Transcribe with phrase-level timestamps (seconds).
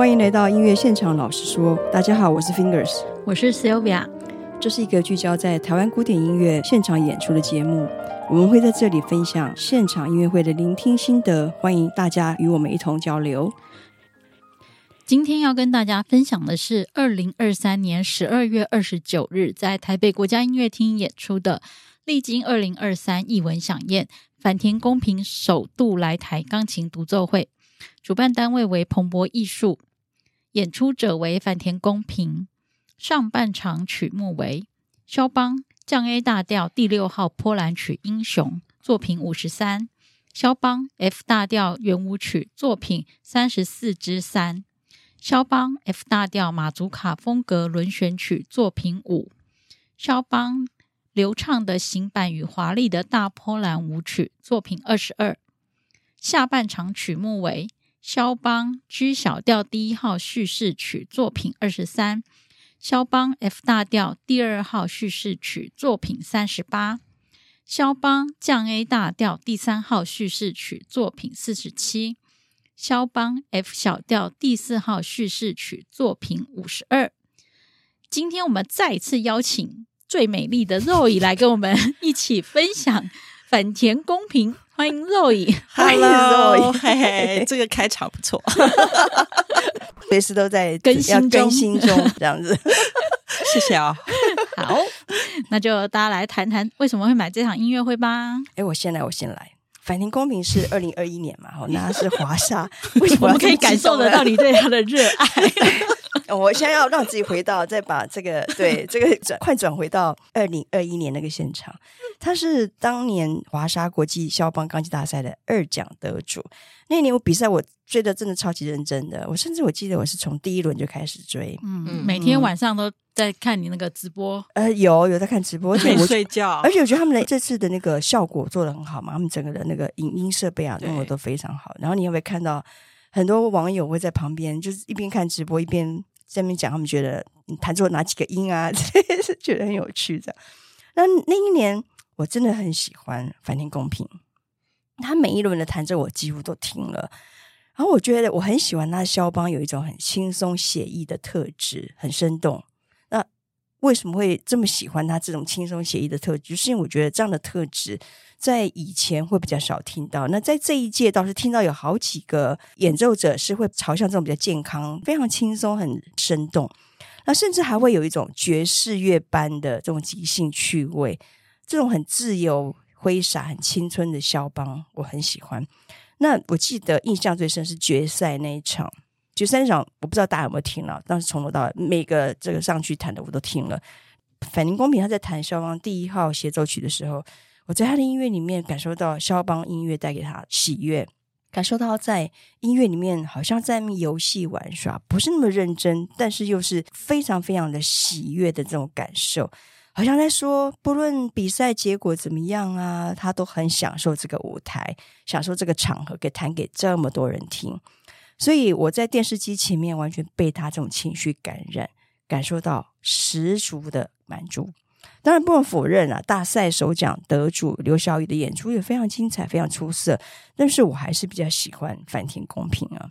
[0.00, 1.14] 欢迎来到音乐现场。
[1.14, 4.08] 老实说，大家好，我是 Fingers，我是 Sylvia。
[4.58, 7.86] 这是一个聚焦在台湾古典音乐现场演出的节目，
[8.30, 13.52] 我们会在这里分享现场音乐会的聆听心得，欢迎大家与我们一同交流。
[15.04, 21.60] 今天要跟大家分享的是二零二三年十二月二十九日在台北国家音乐厅演出的
[22.06, 24.04] 《历经二零二三艺文响宴》
[24.40, 27.50] 反田公平首度来台钢琴独奏会，
[28.02, 29.78] 主办单位为蓬勃艺术。
[30.52, 32.48] 演出者为坂田公平，
[32.98, 34.66] 上半场曲目为
[35.06, 39.88] 肖邦降 A 大调第六号波兰曲英雄作品五十三，
[40.34, 44.64] 肖邦 F 大调圆舞曲作品三十四之三，
[45.20, 49.30] 肖邦 F 大调马祖卡风格轮旋曲作品五，
[49.96, 50.66] 肖邦
[51.12, 55.38] 流畅的行板与华丽的大波兰舞曲作品二十二，
[56.16, 57.68] 下半场曲目为。
[58.00, 62.22] 肖邦 G 小调第一号叙事曲作品二十三，
[62.78, 67.00] 肖邦 F 大调第二号叙事曲作品三十八，
[67.64, 72.16] 肖邦降 A 大调第三号叙事曲作品四十七，
[72.74, 77.12] 肖邦 F 小调第四号叙事曲作品五十二。
[78.08, 83.10] 今天我们再次邀请最美丽的 Zoe 来跟我们一起分享
[83.50, 84.54] 坂田公平。
[84.76, 88.40] 欢迎 Zoe，Hello， 嘿嘿，这个开场不错，
[90.08, 92.56] 随时都在更新中，更新中这样子，
[93.52, 93.94] 谢谢啊、
[94.56, 94.64] 哦。
[94.64, 94.78] 好，
[95.50, 98.36] 那就大家来谈谈为什么会买这场音乐会吧。
[98.54, 99.50] 哎，我先来，我先来。
[99.84, 102.70] 坂田公平是二零二一年嘛，哦，那是华夏，
[103.02, 105.26] 为什么我们可以感受得到你对他的热爱？
[106.28, 111.74] 我现在要让自己回到，再把这个对这个转快转回到二零二一年那个现场。
[112.18, 116.44] 他是当年华沙国际肖邦钢琴大赛的二奖得主。
[116.88, 119.24] 那一年我比赛，我追的真的超级认真的。
[119.28, 124.44] 我甚至我记得我是从第一轮就开始追，嗯，每天晚上都在看你那个直播。
[124.54, 126.60] 呃，有有在看直播， 没睡觉。
[126.64, 131.74] 而且我觉得他们的这次的那个效果做的很好嘛，他们整个的那个影音设备啊弄的都非常好。
[131.78, 132.62] 然后你会不会看到
[133.10, 136.04] 很多网友会在旁边，就是一边看直播一边。
[136.26, 138.70] 在那边讲，他们觉得你弹错哪几个音啊？
[139.20, 140.32] 是觉得很有趣的。
[140.94, 141.82] 那那一年，
[142.14, 144.08] 我真的很喜欢梵天公平，
[144.98, 147.10] 他每一轮的弹奏我几乎都听了。
[147.74, 152.62] 然后我觉得我很喜欢他肖邦，有一种很轻松写意的特质，很生动。
[153.80, 156.50] 为什么会这么喜欢他这种轻松写意的特质？
[156.50, 157.98] 就是因为我觉得这样的特质。
[158.38, 166.66] 在以前会比较少听到，那在这一届倒是听到有好几个演奏者是会朝向这种比较健康、非常轻松、很生动，
[167.26, 171.18] 那甚至还会有一种爵士乐般的这种即兴趣味，
[171.66, 175.66] 这种很自由、挥洒、很青春的肖邦，我很喜欢。
[176.16, 178.90] 那我记得印象最深是决赛那一场，
[179.34, 183.80] 就三场我不知道大家有没有听了，当时从头到尾每个这个上去弹的我都听了。
[184.52, 187.24] 坂田公平他在弹肖邦第一号协奏曲的时候。
[187.66, 191.06] 我在他的音乐里面感受到肖邦音乐带给他喜悦，
[191.52, 199.48] 感受到在音乐里面好像在游戏玩耍，不是那么认真，但是又是非常非常的喜悦的这种感受，
[199.92, 207.78] 好像在说，不论比赛结果怎么样啊，他都很享受这个舞台，享受这个场合，给弹给这么多人听。
[208.40, 211.88] 所以我在电视机前面完全被他这种情绪感染，
[212.26, 214.70] 感受到十足的满足。
[215.22, 220.18] 当然不能否认啊，大赛首奖得主刘晓宇的演出也非常精彩，非常出色。
[220.56, 223.10] 但是我还是比较喜欢坂田公平啊。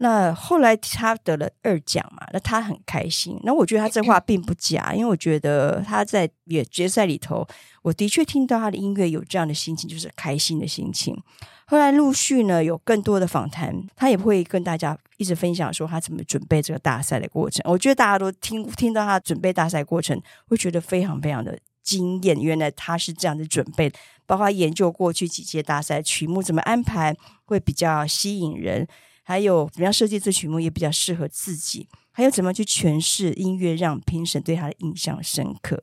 [0.00, 3.36] 那后来他得了二奖嘛，那他很开心。
[3.42, 7.46] 那我觉得他这话 并不假，因为我觉得他在也决赛里头，
[7.82, 11.20] 我的确听到他的音乐有这样的心情，就是开心的心情。
[11.66, 17.60] 后来陆续呢有更多的访谈，他也会跟大家一直分享说他怎么准备这个大赛的过程。
[17.68, 22.40] 我觉得大家都听听到他准备大赛过程，会觉得非常非常的惊艳。
[22.40, 23.92] 原来他是这样的准备，
[24.26, 28.86] 包括研究过去几届大赛曲目怎么安排会比较吸引人。
[29.28, 35.82] 还有怎么样设计这曲目也比较适合自己，还有怎么去诠释音乐让评审对他的印象深刻，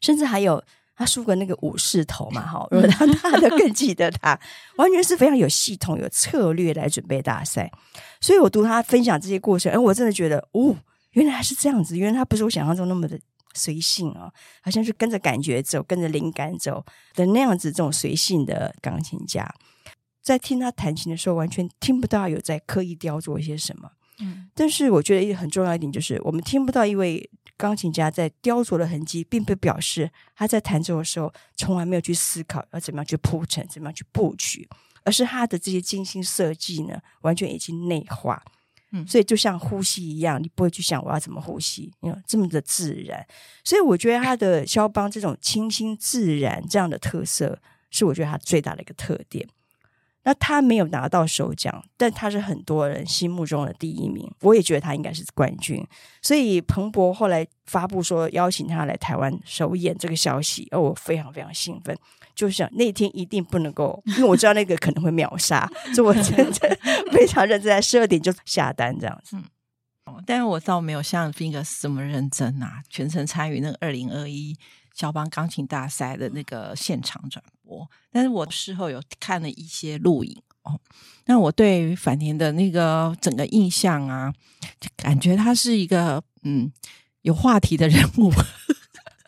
[0.00, 0.60] 甚至还有
[0.96, 4.36] 他梳个那个武士头嘛，哈，如果他大家都更记得他，
[4.76, 7.70] 完全是非常有系统、有策略来准备大赛。
[8.20, 10.76] 所以我读他分享这些过程，哎，我真的觉得，哦，
[11.12, 13.16] 原来他是这样子，原来他不是我想象中那么的
[13.54, 16.84] 随性啊，好像是跟着感觉走，跟着灵感走
[17.14, 19.48] 的那样子，这种随性的钢琴家。
[20.22, 23.90] 在听他弹琴的时候，完全听不到有在刻意雕琢一些什么。
[24.20, 34.68] 嗯，但是我觉得一个很重要一点就是，我们听不到一位钢琴家在雕琢的痕迹，并不表示他在弹奏的时候从来没有去思考要怎么样去铺陈、怎么样去布局，
[35.02, 38.40] 而是他的这些精心设计呢，完全已经内化。
[38.92, 41.90] 嗯，所以就像呼吸一样，你不会去想我要怎么呼吸，
[42.26, 43.26] 这么的自然。
[43.64, 47.58] 所以我觉得他的肖邦这种清新自然这样的特色，
[47.90, 49.48] 是我觉得他最大的一个特点。
[50.24, 54.30] 那他没有拿到首奖，但他是很多人心目中的第一名。
[54.42, 55.84] 我也觉得他应该是冠军。
[56.20, 61.96] 所以彭博后来发布说邀请他来台湾首演这个消息，哦，我非常非常兴奋，
[62.34, 66.78] 就想那天一定不能够，因为我知道那个可能会秒杀，所以我真的
[67.10, 69.36] 非常认真，在十二点就下单这样子。
[69.36, 74.56] 嗯，但是我倒没有像 Fingers 这么认真啊，全程参与那个二零二一。
[74.94, 77.42] 肖邦钢琴大赛的那个现场转
[77.72, 80.78] 播，但是我事后有看了一些录影哦。
[81.24, 84.32] 那我对于反田的那个整个印象啊，
[84.78, 86.70] 就感觉他是一个嗯
[87.22, 88.30] 有话题的人物。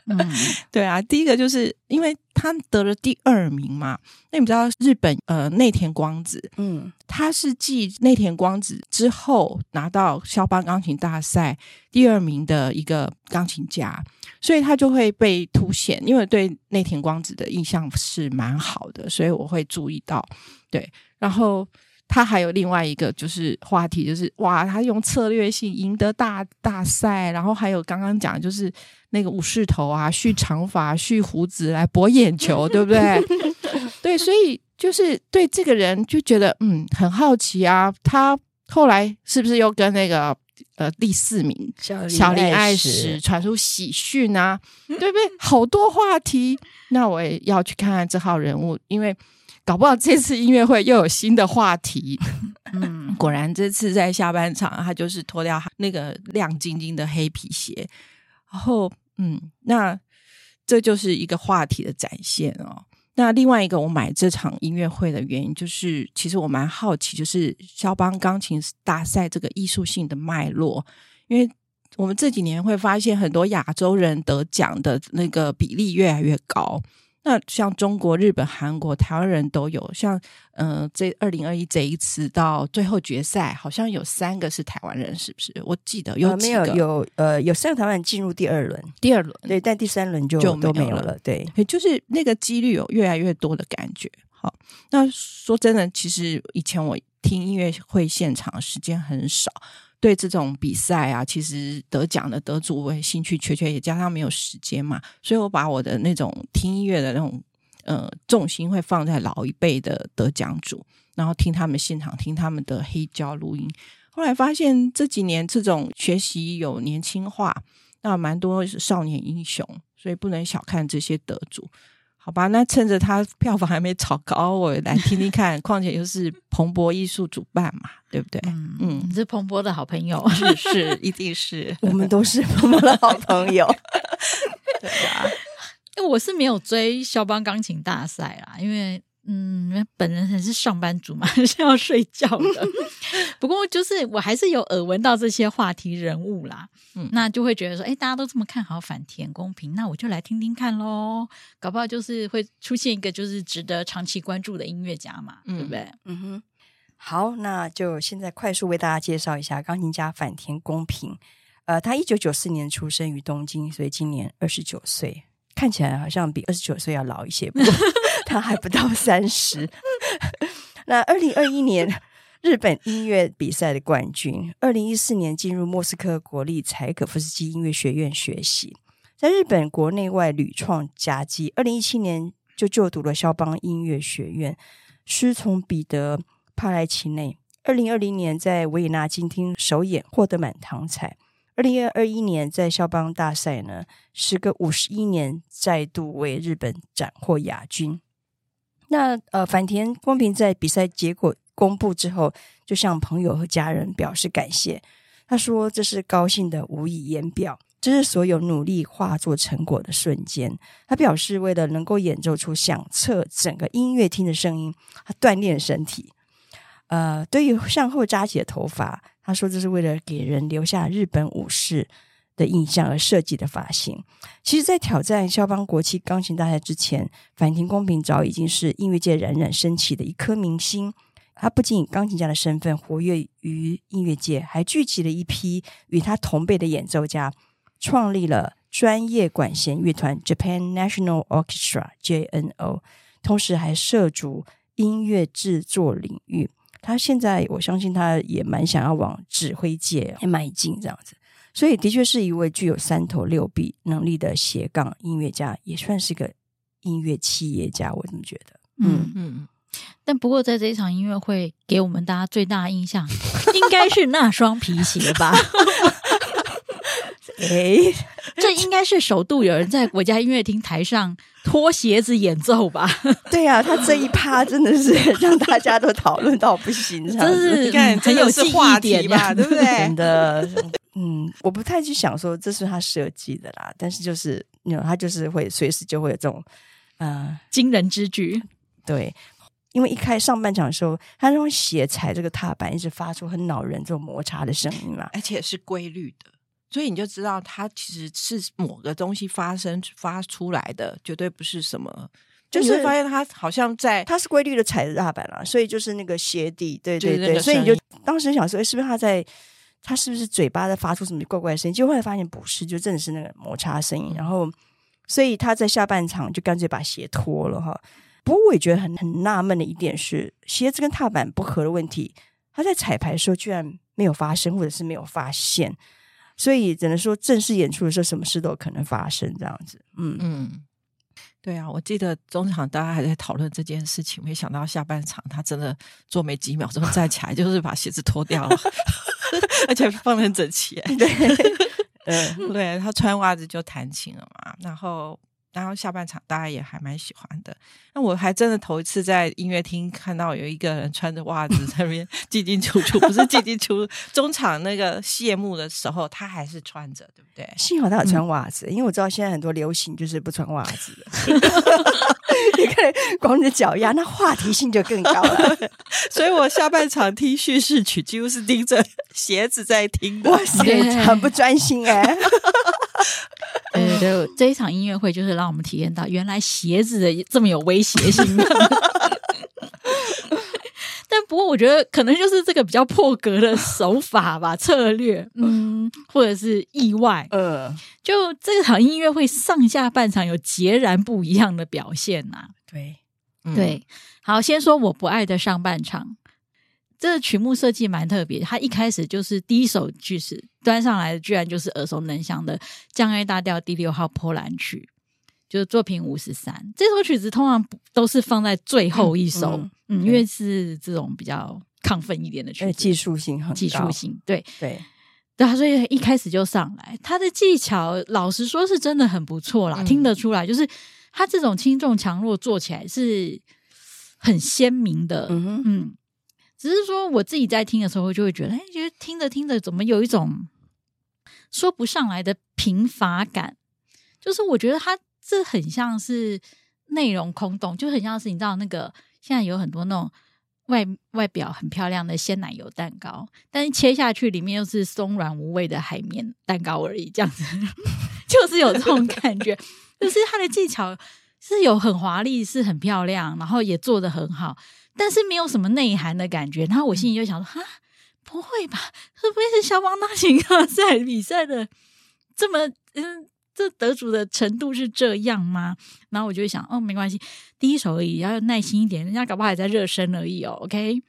[0.07, 0.19] 嗯，
[0.71, 2.15] 对啊，第一个就是因为
[2.53, 3.99] 他得了第二名嘛。
[4.31, 11.57] 那你知道日本呃内田光子，嗯，他是继内田光子之后拿到肖邦钢琴大赛
[11.91, 14.05] 第二名的一个钢琴家，
[14.41, 16.03] 所以他就会被凸显。
[16.07, 20.23] 因为对内田光子的印象是蛮好的，所以我会注意到。
[20.71, 21.67] 对，然后。
[22.15, 28.73] 他还有另外一个就是话题，就是哇，他用策略性赢得大大赛，然后还有刚刚讲就是
[29.11, 33.21] 那个武士头啊，蓄长发、蓄胡子来博眼球， 对不对？
[34.01, 37.93] 对，所以就是对这个人就觉得嗯很好奇啊。
[38.05, 38.39] 他
[38.69, 40.37] 后来是不是又跟那个
[40.77, 44.61] 呃第四名小林爱史传出喜讯啊？
[44.87, 45.21] 对不对？
[45.41, 46.57] 好多话题，
[46.91, 49.13] 那我也要去看看这号人物，因为。
[49.65, 52.19] 搞不好这次音乐会又有新的话题。
[52.73, 57.89] 嗯， 果然这次在下半场，他就是脱掉那个亮晶晶的黑皮鞋，
[58.53, 59.99] 然后嗯，那
[60.67, 62.85] 这就是一个话题的展现哦。
[63.17, 70.85] 那另外一个我买这场音乐会的原因，就是其实我蛮好奇，就是肖邦钢琴大赛这个艺术性的脉络，
[71.29, 71.49] 因为
[71.97, 76.83] 我们这几年会发现很多亚洲人得奖的那个比例越来越高。
[77.25, 80.21] 那像中国、日本、韩国、台湾人都有，像
[80.53, 85.53] 嗯、呃，这二零二一这一次到最后决赛，好像有三个是台湾人，是不是？
[85.65, 94.11] 我记得有没有有呃有三个台湾人进入第二轮，第二轮对，但第三轮就就都没有了，对，就是那个几率有越来越多的感觉。
[94.29, 94.55] 好，
[94.91, 99.51] 那说真的，其实以前我听音乐会现场时间很少。
[100.05, 107.43] 对这种比赛啊，其实得奖的得主我也兴趣缺缺，也加上没有时间嘛，所以我把我的那种听音乐的那种
[107.85, 110.85] 呃重心会放在老一辈的得奖主，
[111.15, 113.67] 然后听他们现场听他们的黑胶录音。
[114.11, 117.63] 后来发现这几年这种学习有年轻化，
[118.03, 119.67] 那蛮多少年英雄，
[119.97, 121.67] 所以不能小看这些得主。
[122.25, 125.61] 好吧，那趁着他票房还没炒高，我来听听看。
[125.61, 128.41] 况且又是彭博艺术主办嘛，对不对？
[128.47, 133.67] 嗯，嗯，你是彭博的好朋友，是是，一定是， 我们都是 彭博的好朋友。
[134.81, 135.27] 对啊，
[135.99, 139.03] 因为我是没有追肖邦钢琴大赛啦，因为。
[139.27, 142.69] 嗯，本人还是上班族嘛，还 是要睡觉的。
[143.41, 151.27] 不过就是我还是有耳闻到这些话题人物啦，嗯，那就会觉得说，哎，大家都这么看好反田公平，那我就来听听看喽。
[151.59, 155.93] 搞不好就是会出现一个就是值得长期关注的音乐家嘛，嗯、对不对？
[156.05, 156.43] 嗯哼。
[156.97, 161.19] 好，那就现在快速为大家介绍一下钢琴家反田公平。
[161.67, 167.51] 呃，他一九九四年出生于东京，所以今年二十九岁，看起来好像比二十九岁要老一些。
[167.51, 167.59] 不
[168.27, 169.69] 他还不到三十。
[170.87, 172.01] 那二零二一年
[172.43, 178.77] 日本音乐比赛的冠军，二零一四年进入莫斯科国立柴可夫斯基音乐学院学习，
[179.17, 181.53] 在日本国内外屡创佳绩。
[181.57, 184.57] 二零一七年就就读了肖邦音乐学院，
[185.07, 186.21] 师从彼得
[186.55, 187.39] 帕莱奇内。
[187.63, 191.17] 二零二零年在维也纳金厅首演，获得满堂彩。
[191.57, 198.01] 二零二一年在肖邦大赛呢，时隔五十一年再度为日本斩获亚军。
[198.95, 202.33] 那呃，反田光平在比赛结果公布之后，
[202.65, 204.81] 就向朋友和家人表示感谢。
[205.27, 214.73] 他说：“这是高兴的无以言表，这是所有努力化作成果的瞬间。”他表示，为了能够演奏出响彻整个音乐厅的声音，
[215.05, 216.13] 他锻炼身体。
[216.87, 221.89] 呃，对于向后扎起的头发，他说这是为了给人留下日本武士
[222.37, 224.03] 的印象而设计的发型，
[224.43, 230.93] 其实，在挑战肖邦国际钢琴大赛之前，反田公平早已经是音乐界冉冉升起的一颗明星。
[231.37, 237.33] 他不仅以钢琴家的身份活跃于音乐界，还聚集了一批与他同辈的演奏家，
[237.81, 242.81] 创立了专业管弦乐团 Japan National Orchestra（JNO），
[243.23, 244.45] 同时还涉足
[244.77, 246.51] 音乐制作领域。
[246.81, 251.17] 他现在我相信他也蛮想要往指挥界迈进这样子，
[251.55, 256.31] 所以的确是一位具有三头六臂能力的斜杠音乐家，也算是个
[256.83, 257.93] 音乐企业家。
[257.95, 258.61] 我怎么觉得？
[258.81, 259.49] 嗯嗯。
[260.05, 263.09] 但不过在这一场音乐会给我们大家最大的印象，
[263.55, 265.33] 应该是那双皮鞋吧。
[267.39, 267.95] 哎、欸，
[268.37, 272.89] 这应该是首度有人在国家音乐厅台上脱鞋子演奏吧？
[273.31, 279.35] 对呀、啊，他这一趴真的是让大家都讨论到不行， 真是看很有记忆点吧？
[279.35, 279.65] 对不对？
[279.65, 280.49] 真的，
[280.95, 286.43] 嗯，我不太去想说这是他设计的啦，但是就是，你他就是会随时就会有这种，
[286.99, 288.41] 呃，惊人之举。
[288.87, 289.13] 对，
[289.73, 296.31] 因为一开上半场的时候，他那双鞋踩这个踏板，一直发出很恼人这种摩擦的声音嘛，而且是规律的。
[296.75, 302.11] 所以你就知道，它其实是某个东西发生发出来的，绝对不是什么。
[302.51, 307.39] 就是发现它好像在，它是规律的踩着踏板啊，所以就是那个鞋底，对对对。
[307.39, 309.25] 所以你就当时想说，诶，是不是他在？
[309.87, 311.73] 他是不是嘴巴在发出什么怪怪的声音？
[311.75, 314.15] 结果后来发现不是，就真的是那个摩擦声音。
[314.17, 314.51] 然后，
[315.07, 317.79] 所以他在下半场就干脆把鞋脱了哈。
[318.25, 322.15] 不过我也觉得很很纳闷的一点是，鞋子跟踏板不合的问题，
[322.51, 325.77] 他在彩排的时候居然没有发生，或者是没有发现。
[326.37, 329.81] 所以只能说，正式演出的时候，什么事都有可能发生，这样子。
[329.97, 330.65] 嗯嗯，
[331.41, 335.77] 对啊，我记得中场大家还在讨论这件事情，没想到下半场他真的
[336.09, 338.57] 做没几秒钟站起来，就是把鞋子脱掉了，
[339.69, 340.77] 而且放得很整齐。
[340.99, 341.09] 对，
[342.07, 345.19] 嗯，对，他穿袜子就弹琴了嘛，然后。
[345.55, 347.57] 然后下半场大家也还蛮喜欢的。
[347.95, 357.49] 那我还真的头一次在音乐厅看到有一个人穿着袜子在那边 进进出出，不是进进出中场那个谢幕的时候，他还是穿着，对不对？
[357.57, 361.07] 幸好他有穿袜子，嗯、因为我知道现在很多流行就是不穿袜子的。
[362.59, 365.57] 你看光着脚丫，那话题性就更高了。
[366.11, 370.31] 所以我下半场听叙事曲，几乎是盯着鞋子在听的。
[370.31, 372.19] 哇塞，很不专心哎、欸。
[373.75, 378.25] 对对对，这一场音乐会就是让我们体验到，原来鞋子的这么有威胁性。
[381.07, 392.49] 但不过，我觉得可能就是这个比较破格的手法吧，策略，嗯， 或者是意外，呃，就这场音乐会上下半场有截然不一样的表现呐、啊。
[392.67, 392.97] 对，
[393.55, 393.87] 对，
[394.23, 396.17] 好，先说我不爱的上半场。
[397.05, 402.59] 这个曲目设计蛮特别，它一开始就是第一首句子端上来的，居然就是耳熟能详的
[402.95, 404.89] 降 A 大调第六号波兰曲，
[405.47, 406.73] 就是作品五十三。
[406.75, 414.43] 这首曲子通常都是放在最后一首，嗯，因为是这种比较亢奋一点的曲子，技术性很高，技术性对。
[414.59, 414.81] 对。
[415.37, 420.67] 对，所以一开始就上来，他的技巧老实说是真的很不错啦，嗯、听得出来，就是
[421.13, 423.39] 他这种轻重强弱做起来是
[424.17, 425.95] 很鲜明的，嗯嗯。
[426.65, 430.49] 只是说，我自己在听的时候，就会觉得，哎，觉得听着听着，怎么有一种
[431.51, 433.59] 说不上来的贫乏感？
[434.19, 436.41] 就是我觉得它这很像是
[436.87, 440.11] 内容空洞，就很像是你知道那个现在有很多那种
[440.69, 447.45] 外外表很漂亮的鲜奶油蛋糕，但是切下去里面又是松软无味的海绵蛋糕而已，这样子
[448.27, 449.55] 就是有这种感觉。
[450.01, 450.97] 就是它的技巧
[451.39, 454.57] 是有很华丽，是很漂亮，然后也做得很好。
[454.97, 457.61] 但是没有什么内涵的感觉，然后我心里就想说：哈，
[458.23, 458.79] 不会吧？
[459.21, 461.69] 会不会是肖邦大型大赛比赛的
[462.37, 465.77] 这么嗯，这得主的程度是这样吗？
[466.11, 467.21] 然后我就想，哦，没关系，
[467.59, 470.53] 第一首而已，要有耐心一点，人家搞不好还在热身而已哦。
[470.63, 471.03] OK，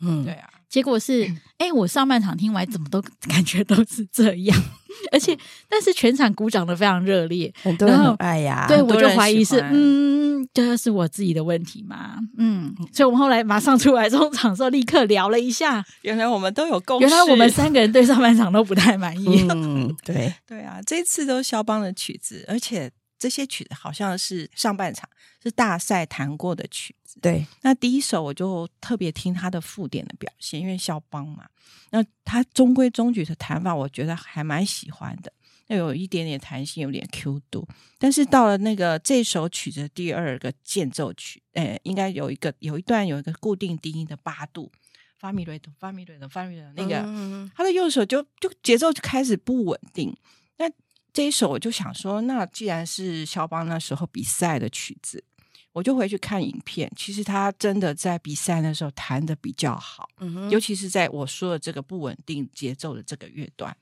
[0.00, 0.50] 嗯，对啊。
[0.76, 1.24] 结果是，
[1.56, 4.62] 哎、欸，我上半场听完怎么都 感觉都是这样，
[5.10, 5.34] 而且
[5.70, 8.66] 但是全场鼓掌的非常热烈，很多人爱呀。
[8.68, 12.16] 对，我就怀疑是，嗯，这是我自己的问题嘛？
[12.36, 19.48] 嗯，所以我们后来马上出来中场的时候，立刻聊了一下，原来我们都有共识，原来我们三个人对上半场都不太满意。
[19.48, 22.92] 嗯，对，对啊，这次都是肖邦的曲子，而且。
[23.18, 25.08] 这些曲子好像是上半场
[25.42, 27.46] 是大赛弹过的曲子，对。
[27.62, 31.46] 那第一首我就特别听他的附点的表现，因为肖邦嘛，
[31.90, 35.32] 那他中规中矩的弹法，我觉得还蛮喜欢的。
[35.68, 37.66] 那有一点点弹性，有点 Q 度。
[37.98, 44.70] 但是到了那个这首曲子的第二个间奏曲，诶，应该有一个有一段有一个固定低音的八度，
[45.18, 50.16] 发咪瑞哆，发咪瑞哆，发咪瑞哆，那个嗯嗯他的右手就就节奏就开始不稳定。
[50.58, 50.70] 那
[51.16, 55.24] 这一首我就想说，那既然是肖邦那时候比赛的曲子，
[55.72, 56.92] 我就回去看影片。
[56.94, 60.10] 其实他真的在比赛的时候弹的比较好，
[60.50, 63.74] 尤其是在我说的这个不稳定节奏的这个乐段，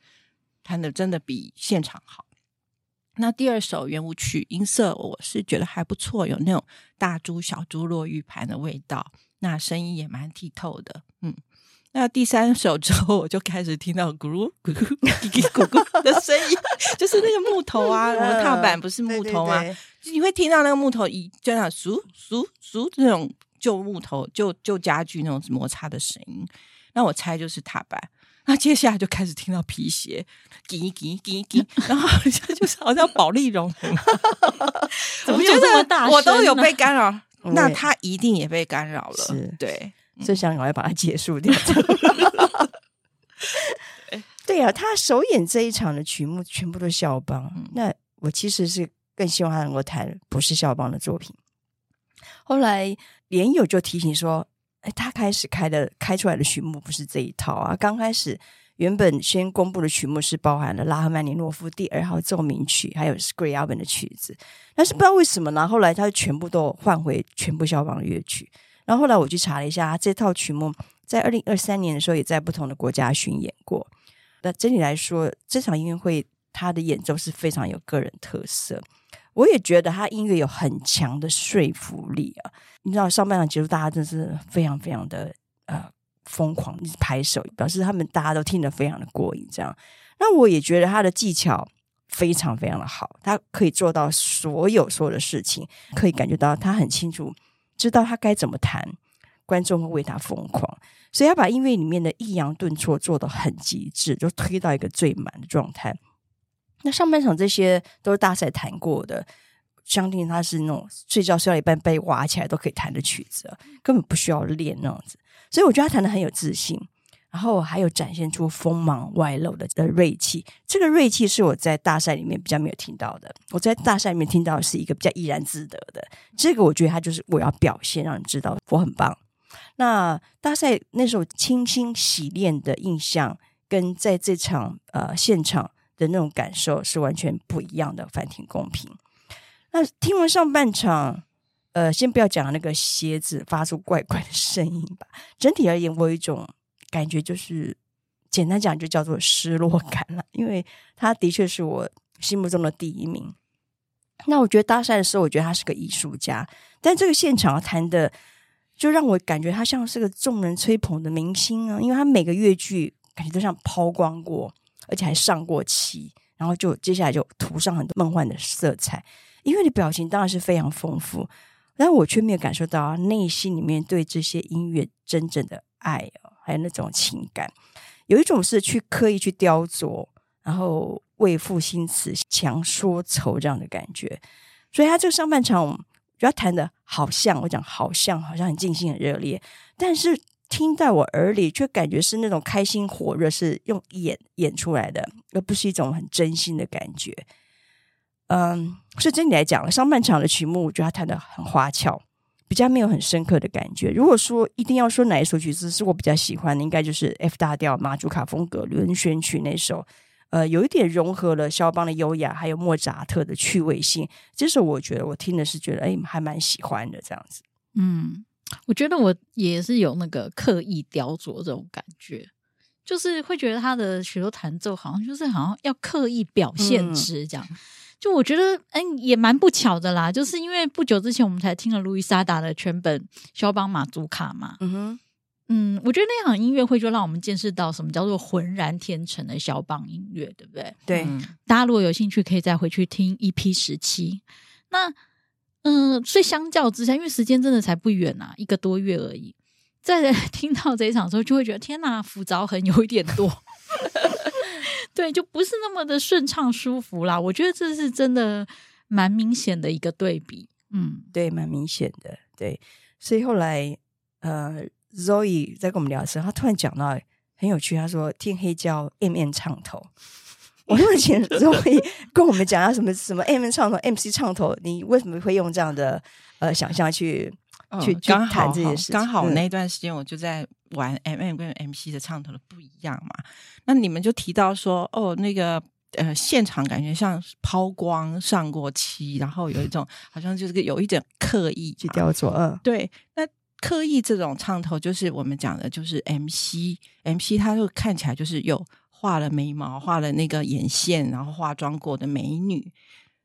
[0.63, 2.25] 弹的真的比现场好。
[3.17, 6.65] 那第二首圆舞曲音色，我是觉得还不错，有那种
[6.97, 9.11] 大珠小珠落玉盘的味道。
[9.41, 11.35] 那声音也蛮剔透的，嗯。
[11.97, 16.57] 那第三首之后，我就开始听到咕噜咕噜咕咕咕咕的声音，
[16.99, 19.65] 就是那个木头啊， 然后踏板不是木头啊，
[20.13, 21.97] 你会听到那个木头一就那嗖
[22.29, 26.45] 嗖嗖那种旧木头、旧旧家具那种摩擦的声音。
[26.95, 28.01] 那我猜就是踏板。
[28.47, 30.27] 那接下来就开始听到皮鞋，
[30.69, 33.73] 叽叽叽叽，然后好像就是好像宝丽龙，
[35.25, 36.11] 怎么有这么大声？
[36.11, 37.21] 我都有被干扰，
[37.55, 39.27] 那他一定也被干扰了，
[39.59, 39.93] 对。
[40.21, 41.53] 所以想赶快把它结束掉。
[44.47, 47.51] 对呀、啊，他首演这一场的曲目全部都是肖邦。
[47.57, 51.35] 嗯、那我其实是更希望他能够弹不是肖邦的作品。
[52.45, 52.95] 后来
[53.29, 54.47] 连友就提醒说
[54.83, 57.75] ：“哎，他开始开的开出来的曲目不是这一套啊！
[57.75, 58.39] 刚开始
[58.77, 64.37] 原本先公布的曲目是包含了拉赫曼尼诺夫第二号奏鸣曲，还有 Scriabin 的曲子。
[64.75, 65.67] 但是不知道为什么呢？
[65.67, 68.51] 后来他全部都换回全部肖邦的乐曲。”
[68.85, 70.73] 然后后来我去查了一下，这套曲目
[71.07, 73.87] 在二零二三年的时候也在不同的国家巡演过。
[74.43, 78.83] 那整体来说，这场音乐会他的演奏是非常有个人特色。
[79.33, 82.53] 我也觉得他音乐有很强的说服力啊！
[82.83, 85.35] 你知道上半场结束，大家真是非常非常的
[85.67, 85.91] 呃
[86.25, 89.49] 疯狂拍手，表示他们大家都听得非常的过瘾。
[89.51, 89.77] 这样，
[90.21, 91.67] 那我也觉得他的技巧
[92.11, 97.35] 非常非常的好，他可以做到所有所有的事情，可以感觉到他很清楚。
[97.77, 98.83] 知道他该怎么弹，
[99.47, 100.79] 观众会为他疯狂，
[101.13, 105.95] 所以他把音乐里面的抑扬顿挫做得很极致，就推到一个最满的状态。
[106.83, 109.27] 那上半场这些都是大赛弹过的，
[109.85, 115.19] 相信他是那种睡觉睡到一半被挖起来都可以弹的曲子，根本不需要练那样子。
[115.51, 116.79] 所以我觉得他弹的很有自信。
[117.35, 123.35] 然后还有展现出锋芒外露的的锐气，这个锐气是我在大赛里面比较没有听到的。
[123.51, 129.19] 我在大赛里面听到是一个比较怡然自得的，这个我觉得他就是我要表现，让你知道我很棒。
[129.75, 133.37] 那大赛那时候清新洗练的印象，
[133.69, 138.07] 跟在这场呃现场的那种感受是完全不一样的。
[138.13, 138.89] 反挺公平。
[139.73, 141.25] 那听完上半场，
[141.73, 145.09] 呃，先不要讲那个鞋子发出怪怪的声音吧。
[145.37, 146.49] 整体而言，我有一种。
[146.95, 147.77] 感觉就是
[148.31, 153.35] 简单讲，就叫做失落感了，因为他的确是我心目中的第一名。
[154.27, 156.49] 那我觉得搭讪的时候，我觉得他是个艺术家，
[156.81, 158.13] 但这个现场谈的，
[158.77, 164.55] 就让我感觉他像是个众人吹捧的明星啊，因为他每个乐句感觉都像抛光过，
[164.87, 169.05] 而且还上过漆，然后就接下来就涂上很多梦幻的色彩。
[169.43, 171.29] 因为你表情当然是非常丰富，
[171.77, 176.09] 但我却没有感受到内心里面对这些音乐真正的爱。
[176.45, 177.51] 还有那种情感，
[178.07, 180.07] 有一种是去刻意去雕琢，
[180.43, 184.21] 然后为赋新词强说愁这样的感觉。
[184.71, 185.77] 所以他这个上半场，我
[186.19, 189.41] 觉得弹的好像我讲好像好像很尽兴很热烈，
[189.79, 197.17] 但是听在我耳里却感觉是那种开心火热，是用演演出来的，而不是一种很真心的感觉。
[198.27, 202.03] 嗯，所以整体来讲，上半场的曲目，我觉得他弹的很花俏。
[202.47, 203.91] 比较没有很深刻的感觉。
[203.91, 209.87] 如果说一定要说哪一首曲子是我比较喜欢的，应该就是 F 大调马祖卡风格轮旋曲那首，
[210.31, 214.09] 呃，有一点融合了肖邦的优雅，还有莫扎特的趣味性。
[214.37, 217.43] 这首我觉得我听的是觉得哎，还蛮喜欢的这样子。
[217.75, 218.25] 嗯，
[218.67, 222.29] 我觉得我也是有那个刻意雕琢这种感觉，
[222.85, 227.47] 就是会觉得他的许多弹奏好像就是好像要刻意表现之这样。
[227.51, 227.57] 嗯
[228.05, 230.13] 就我觉得，嗯，也蛮不巧的啦。
[230.13, 234.99] 就是因为不久之前我们才听了路易莎达的全本肖邦马祖卡嘛，嗯哼，
[235.49, 240.75] 嗯，我觉得那场音乐会就让我们见识到什么叫做浑然天成的肖邦音乐，对不对？
[240.85, 244.21] 对，嗯，大家如果有兴趣，可以再回去听 EP 十七。
[244.69, 244.93] 那，
[245.63, 249.35] 嗯，所以相较之下，因为时间真的才不远啊，一个多月而已。
[249.81, 253.33] 在 听到这一场的时候，就会觉得天哪，复杂很有一点多。
[254.93, 257.19] 对，就不是那么的顺畅舒服啦。
[257.19, 258.47] 我觉得这是真的
[258.89, 260.49] 蛮明显的一个对比。
[260.71, 262.19] 嗯，对，蛮明显的。
[262.37, 262.61] 对，
[262.99, 263.77] 所以后来
[264.21, 264.65] 呃
[264.97, 266.99] ，Zoe 在跟我们聊的时候，他突然讲到
[267.37, 269.85] 很有趣，他说听黑胶 M M 唱头。
[270.67, 276.03] 我以前 Zoe 跟我们讲到什么什么 M M 唱头、M C 唱头，你为什么会用这样的
[276.39, 277.33] 呃想象去？
[277.83, 283.25] 去刚好这件事，刚好那段时间我就在玩 M M 跟 M C 的唱头的不一样嘛。
[283.65, 292.29] 那你们就提到说，哦，那个呃，现场感觉像抛光上过漆，然后有一种好像就是有一点刻意去雕琢。
[292.31, 292.91] 嗯，对。
[293.17, 293.27] 那
[293.61, 302.73] 刻意这种唱头，就是我们讲的，就是 M C M C，它就看起来就是有画了眉毛、画了那个眼线，然后化妆过的美女。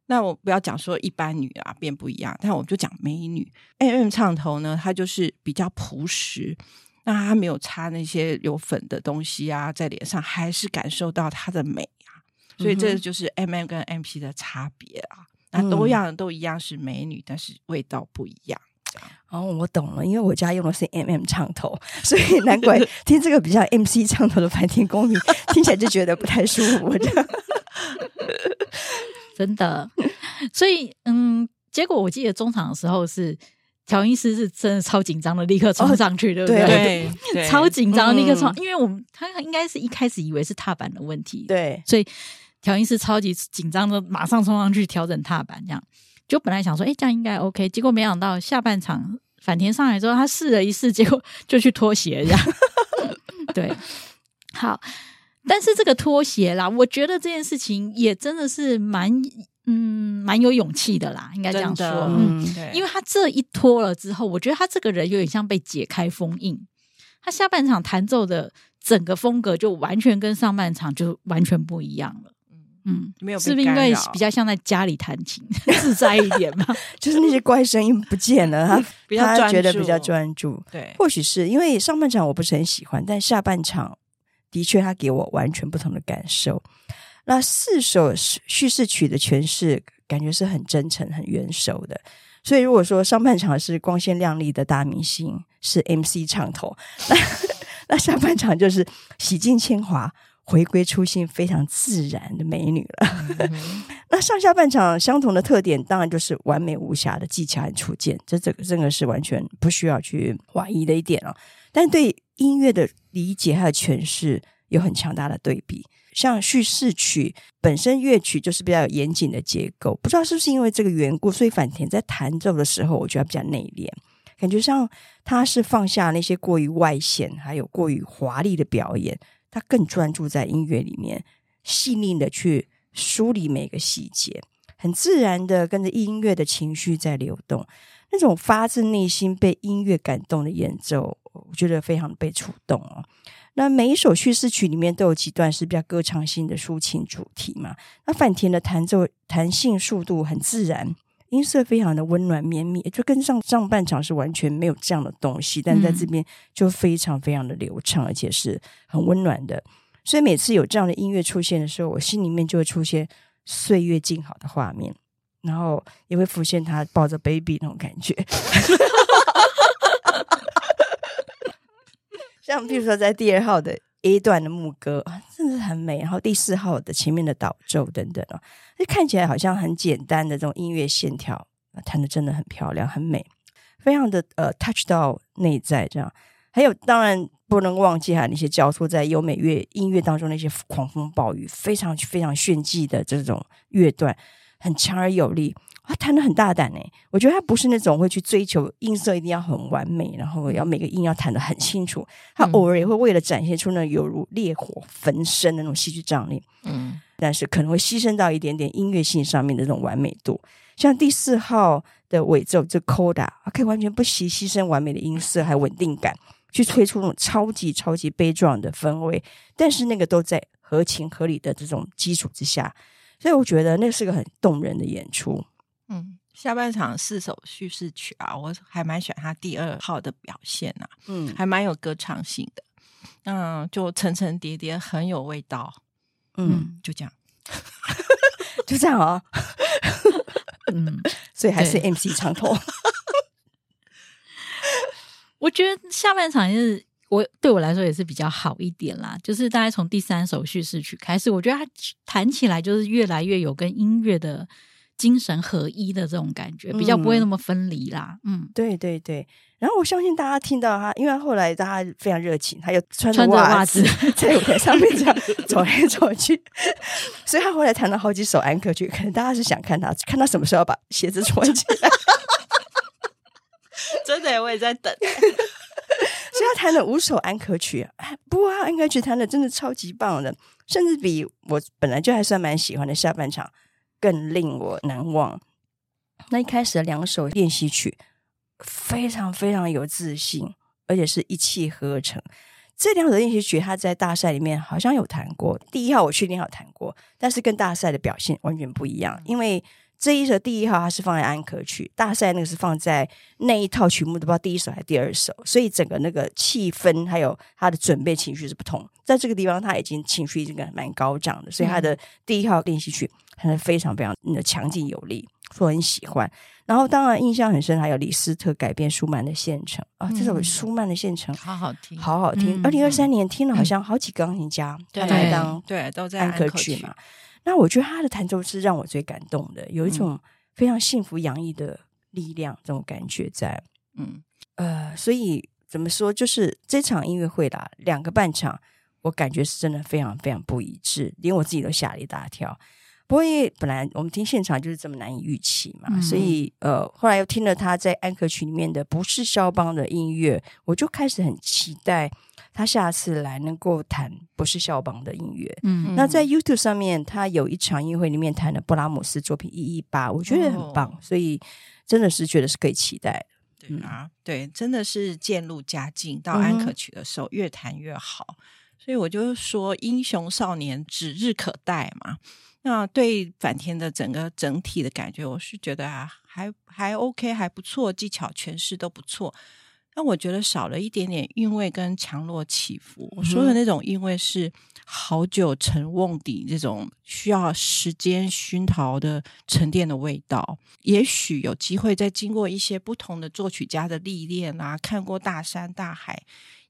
[0.05, 3.51] 那我不要讲说一般女啊变不一样，但我就讲美女。
[3.79, 6.57] MM 唱头呢，它就是比较朴实，
[7.11, 12.21] 那他没有擦那些有粉的东西啊，在脸上还是感受到它的美啊。
[12.59, 15.25] 所以这就是 MM 跟 MP 的差别啊。
[15.51, 18.61] 那都一样，都一样是美女，但是味道不一样。
[19.29, 25.19] 哦，我懂了，因为我家用的是 MM 唱头，所以难怪 听这个比较 MC 唱头的坂田功明
[25.53, 26.95] 听起来就觉得不太舒服。
[26.95, 27.27] 这样
[29.35, 29.89] 真的，
[30.53, 33.35] 所以嗯，结果我记得中场的时候是
[33.89, 36.67] 调音师是真的超紧张的，立刻冲上去，哦、对不对？
[36.67, 42.05] 对，对超紧张，立刻冲，嗯、因为我们他应该是一开始以为是踏板的问题，对，所以
[42.61, 45.83] 调音师超级紧张的，马上冲上去调整踏板，这样。
[46.27, 52.39] 就本来想说，哎，这样应该 OK，结果没想到下半场反田上来之后，他试了一试，结果就去脱鞋这样。
[53.55, 53.75] 对，
[54.53, 54.79] 好，
[55.47, 59.11] 但是这个脱鞋啦，我觉得这件事情也真的是蛮，
[59.71, 66.59] 嗯，蛮有勇气的啦，应该这样说，嗯，对，因为他这一脱了之后，我觉得他这个人有点像被解开封印，
[67.21, 68.51] 他下半场弹奏的
[68.83, 72.33] 整个风格就完全跟上半场就完全不一样了。
[72.85, 75.43] 嗯，没有，是不是因为比较像在家里弹琴
[75.79, 76.65] 自在一点嘛？
[76.97, 80.59] 就是那些怪声音不见了，他 比较他觉得比较专注。
[80.71, 83.95] 对，或许是因为上半场我不是很喜欢，但下半场
[84.49, 86.63] 的确他给我完全不同的感受。
[87.25, 91.99] 那四首叙事曲的诠释感觉是很真诚、很圆熟的。
[92.43, 96.75] 所以如果说上半场是光鲜亮丽的大明星，是 MC 唱头，
[97.09, 97.15] 那
[97.89, 98.85] 那下半场就是
[99.17, 100.13] 洗尽铅华。
[100.41, 103.07] 回归初心，非常自然的美女了。
[103.37, 111.31] 嗯、 那上下半场相同的特点，当然就是完美无瑕的技巧和触键，这这个这个是完全不需要去怀疑的一点哦。
[111.71, 115.85] 但对音乐的理解还有诠释有很强大的对比。
[116.13, 123.89] 像叙事曲本身乐曲就是比较有严谨的结构，不知道是不是因为这个缘故，所以反田在弹奏的时候，我觉得比较内敛，
[124.37, 124.89] 感觉上
[125.23, 129.19] 他是放下那些过于外显还有过于华丽的表演。
[129.51, 131.25] 他更专注在音乐里面，
[131.63, 134.43] 细腻的去梳理每个细节，
[134.77, 137.65] 很自然的跟着音乐的情绪在流动，
[138.11, 143.03] 那种发自内心被音乐感动的演奏，我觉得非常被触动哦。
[143.59, 150.95] 那每一首叙事曲里面都有几段是比较歌唱性的抒情主题嘛，那反田的弹奏弹性速度很自然。
[151.27, 159.61] 音色非常的温暖绵密，就跟上上半场是完全没有这样的东西，但在这边就非常非常的流畅，而且是很温暖的。
[160.05, 163.05] 所以每次有这样的音乐出现的时候，我心里面就会出现
[163.43, 164.95] 岁月静好的画面，
[165.41, 168.15] 然后也会浮现他抱着 baby 那种感觉。
[172.49, 173.77] 像比如说在第二号的。
[174.03, 175.03] A 段的牧歌，
[175.35, 175.99] 真的是很美。
[175.99, 178.39] 然后第四号的前面的导奏等等啊，
[178.77, 181.45] 就看起来好像很简单的这种音乐线条，
[181.83, 183.25] 弹得真的很漂亮，很美，
[183.79, 186.09] 非常的呃 touch 到内在这样。
[186.51, 194.15] 还有当然不能忘记哈那些交错在优美乐音乐当中那些狂风暴雨，非常非常炫技的这种乐段，
[194.61, 195.53] 很强而有力。
[195.89, 202.05] 他弹的很大胆诶，我觉得他不是那种会去追求音色一定要很完美，然后要每个音要弹得很清楚。
[202.35, 210.39] 他偶尔也会为了展现出那犹如烈火焚身的那种戏剧张力，嗯，但是可能会牺牲到一点点音乐性上面的这种完美度。
[210.75, 216.15] 像第四号的尾奏这 Coda，他可以完全不惜牺牲完美的音色还有稳定感，
[216.51, 219.23] 去吹出那种超级超级悲壮的氛围，
[219.55, 222.71] 但是那个都在合情合理的这种基础之下，
[223.19, 225.43] 所以我觉得那是个很动人的演出。
[225.91, 232.63] 嗯，下半场四首叙事曲啊，我还蛮喜欢他第二号的表现呐、啊，嗯，还蛮有歌唱性的，
[233.25, 235.81] 嗯，就层层叠叠，很有味道，
[236.37, 237.11] 嗯，就这样，
[238.67, 239.19] 就这样哦，
[240.71, 241.01] 嗯，
[241.33, 242.55] 所以还是 MC 唱头，
[245.39, 251.71] 我觉得下半场是我对我来说也是比较好一点啦，就是大概从第三首叙事曲开始，我觉得他
[252.05, 254.47] 弹起来就是越来越有跟音乐的。
[254.99, 258.19] 精神合一的这种感觉，比较不会那么分离啦。
[258.23, 259.27] 嗯，嗯，对对对。
[259.57, 263.83] 然后我相信大家听到他，因为后来大家非常热情，他又穿着袜子
[264.15, 266.41] 在舞台上面这样走来走去，
[267.25, 268.87] 所以他后来弹了好几首安可曲。
[268.87, 271.89] 可能大家是想看他，看他什么时候把鞋子穿起来。
[274.05, 274.93] 真的，我也在等。
[275.01, 277.87] 所以他弹了五首安可曲，
[278.29, 280.33] 不过他安可曲弹的真的超级棒的，
[280.67, 283.51] 甚至比我本来就还算蛮喜欢的下半场。
[283.99, 285.39] 更令我难忘。
[286.29, 287.97] 那一开始的两首练习曲
[288.59, 290.53] 非常非常有自信，
[290.87, 292.21] 而且是一气呵成。
[292.75, 299.19] 这两首练习曲他在大赛里面好像有弹过，第一号我确定有弹过，但是跟大赛的表现完全不一样。
[299.25, 299.63] 因为
[299.97, 303.09] 这一首第一号它是放在安可曲，大赛那个是放在
[303.39, 308.87] 那一套曲目的不知道第一首还是第二首，所以整个那个气氛还有他的准备情绪是不同。
[309.09, 316.31] 在这个地方他已经情绪已经蛮高涨的，所以他的第一号练习曲还是非常非常的强劲有力，我很喜欢。
[316.67, 322.61] 然后当然印象很深，还有李斯特改编舒曼的县城啊，这首舒曼的县城好好听，好好听。
[322.63, 326.93] 二零二三年听了好像好几个钢琴家他来当对都在安可曲嘛。
[327.45, 330.19] 那我觉得他的弹奏是让我最感动的，有一种
[330.53, 331.79] 非常幸福洋溢的
[332.11, 333.63] 力量，这种感觉在。
[333.97, 334.21] 嗯
[334.57, 338.59] 呃，所以怎么说，就是这场音乐会啦，两个半场，
[339.01, 342.57] 我感觉是真的非常非常不一致，连我自己都吓了一大跳。
[343.07, 352.11] 不过因为本来我们听现场就是这么难以预期嘛，嗯、所以呃，后来又听了他在安可曲里面的不是肖邦的音乐，我就开始很期待。
[352.51, 361.39] 他下次来能够弹不是肖邦的音乐，嗯，那在 YouTube 上面，他有一场音乐会里面弹的布拉姆斯作品一一八，我觉得很棒，哦、所以
[361.85, 363.25] 真的是觉得是可以期待的。
[363.67, 368.35] 对啊，对，真的是渐入佳境，到安可曲的时候越弹越好，嗯、
[368.79, 372.17] 所以我就说英雄少年指日可待嘛。
[372.61, 379.33] 那对坂田的整个整体的感觉，我是觉得啊，还还 OK，还不错，技巧诠释都不错。
[379.93, 383.11] 但我觉得少了一点点韵味跟强弱起伏。
[383.17, 384.51] 我说的那种韵味是
[384.85, 390.57] 好酒沉瓮底这种需要时间熏陶的沉淀的味道。
[390.83, 396.21] 也许有机会再经过一些不同的作曲家的历练啊，看过大山大海，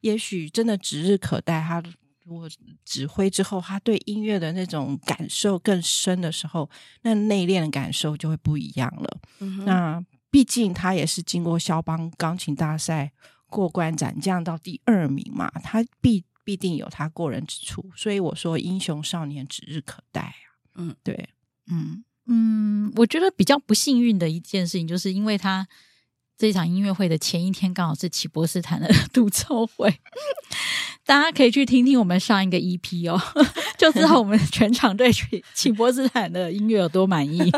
[0.02, 1.62] 也许真的指日可待。
[1.62, 1.84] 他
[2.26, 2.50] 如果
[2.86, 6.70] 指挥之后，他对音乐的那种感受更深的时候，
[7.02, 9.20] 那内敛的感受就会不一样了。
[9.40, 10.06] 嗯、那。
[10.32, 13.12] 毕竟他也是经过肖邦钢琴大赛
[13.48, 20.54] 过关斩将到第二名嘛，他必必定有他过人之处，所以我说英雄少年指日可待啊。
[20.76, 21.30] 嗯，对，
[21.66, 25.68] 嗯嗯，我觉得比较不幸运的一件事情，就是因为他
[26.40, 29.94] 这场音乐会的前一天刚好是齐博斯坦的 独奏会。
[31.06, 33.20] 大家可以去听听我们上一个 EP 哦，
[33.78, 35.12] 就知道我们全场对
[35.54, 37.52] 齐博斯坦的音乐有多满意。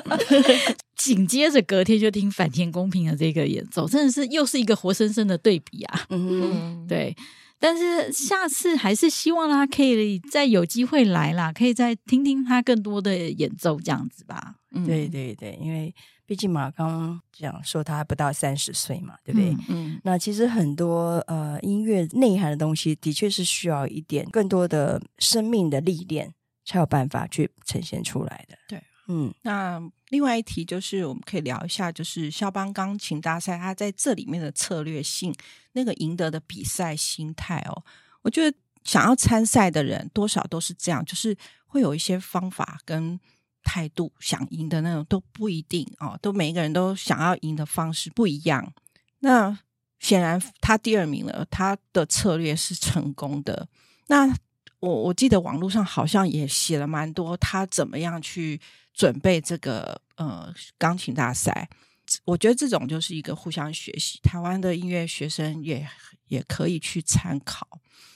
[0.95, 6.05] 紧接着隔天就听反田公平的这个演奏，真的是又是一个活生生的对比啊！
[6.09, 7.15] 嗯，对。
[7.59, 14.55] 但是下次还是希望他可以再有机会来啦，可以再听听他更多的演奏这样子吧。
[14.71, 15.93] 嗯，对对对，因为。
[16.23, 19.49] 毕竟嘛，刚刚讲说他还不到三十岁嘛，对不对？
[19.49, 28.57] 嗯，嗯，那其实很多呃音乐内涵的东西，的确是需要一点更多的生命的历练，才有办法去呈现出来的。
[28.69, 29.33] 对，嗯。
[29.41, 35.35] 那另外一题就是，我们可以聊一下，就是肖邦钢琴大赛，它在这里面的策略性，
[35.73, 37.83] 那个赢得的比赛心态哦，
[38.21, 43.19] 我觉得想要参赛的人多少都是这样，就是会有一些方法跟。
[43.63, 48.73] 态度想赢的那种都不一定哦，都每一个人都想要赢的方式不一样。
[49.19, 49.57] 那
[49.99, 53.67] 显然他第二名了，他的策略是成功的。
[54.07, 54.27] 那
[54.79, 58.59] 我我记得网络上好像也写了蛮多，他怎么样去
[58.93, 61.69] 准备这个呃钢琴大赛。
[62.25, 65.87] 我觉得这种就是一个互相学习，台湾的音乐学生也
[66.27, 67.67] 也可以去参考。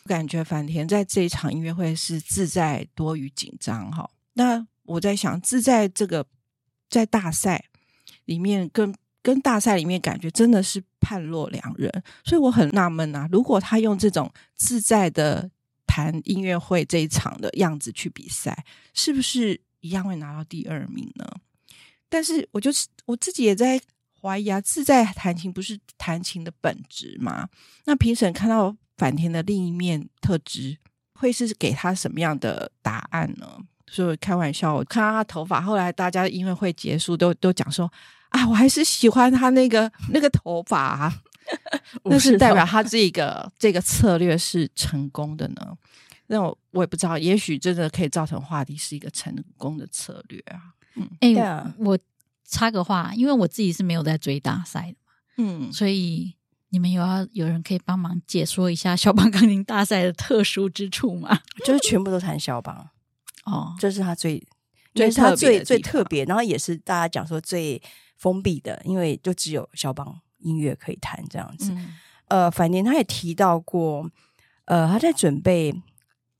[0.05, 4.09] 感觉坂田在这一场音乐会是自在多于紧张哈。
[4.33, 6.25] 那我在想，自在这个
[6.89, 7.65] 在大赛
[8.25, 11.91] 里面跟跟大赛里面感觉真的是判若两人，
[12.23, 13.27] 所以我很纳闷啊。
[13.31, 15.49] 如果他用这种自在的
[15.87, 21.25] 弹音乐会这一场的样子去比赛，是不是一样会拿到第二名呢？
[22.07, 23.81] 但是我就是我自己也在
[24.21, 27.49] 怀疑啊，自在弹琴不是弹琴的本质吗？
[27.85, 30.77] 那评审看到坂田的另一面特质，
[31.13, 33.59] 会是给他什么样的答案呢？
[33.87, 37.91] 所以开玩笑，我看到他头发，后来大家音乐会结束都都讲说
[38.29, 41.13] 啊，我还是喜欢他那个 那个头发啊，
[42.05, 45.77] 那是代表他这个这个策略是成功的呢？
[46.27, 50.73] 那我我也不知道，也许真的可以造成话题是一个成功的策略啊。
[50.95, 51.97] 嗯，哎、欸，我
[52.43, 56.33] 插个话，因为我自己是没有在追大赛的嘛，嗯，所以
[56.69, 61.39] 你们有要有人可以帮忙解说一下肖邦钢琴大赛的特殊之处吗？
[61.63, 62.89] 就是全部都弹肖邦。
[63.45, 64.45] 哦，这是他最，
[64.93, 67.81] 最他最最特别，然后也是大家讲说最
[68.17, 71.71] 封闭的，因为就只有肖邦音乐可以弹这样子。
[71.71, 71.95] 嗯、
[72.27, 74.09] 呃，反正他也提到过，
[74.65, 75.73] 呃，他在准备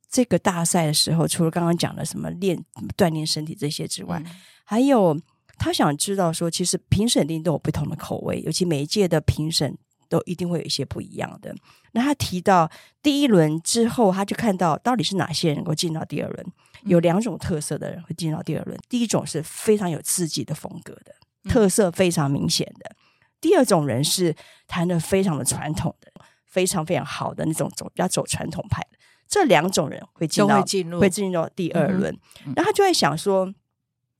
[0.09, 2.63] 这个大赛的时候，除了刚刚讲的什么练
[2.97, 4.31] 锻炼身体这些之外，嗯、
[4.63, 5.19] 还有
[5.57, 9.77] 他想知道说，其实评审定都有不同的口味，尤其每一届的评审
[10.09, 11.55] 都一定会有一些不一样的。
[11.91, 12.69] 那他提到
[13.01, 16.45] 第一轮之后，他就看到到底是哪些人能够进到第二轮，
[16.83, 18.77] 有两种特色的人会进到第二轮。
[18.89, 21.15] 第一种是非常有自己的风格的，
[21.49, 22.89] 特色非常明显的；
[23.39, 24.35] 第二种人是
[24.67, 26.11] 弹的非常的传统的，
[26.45, 28.97] 非常非常好的那种走要走传统派的。
[29.27, 30.61] 这两种人会进到
[30.99, 32.15] 会进入到第二轮，
[32.55, 33.51] 然后他就在想说，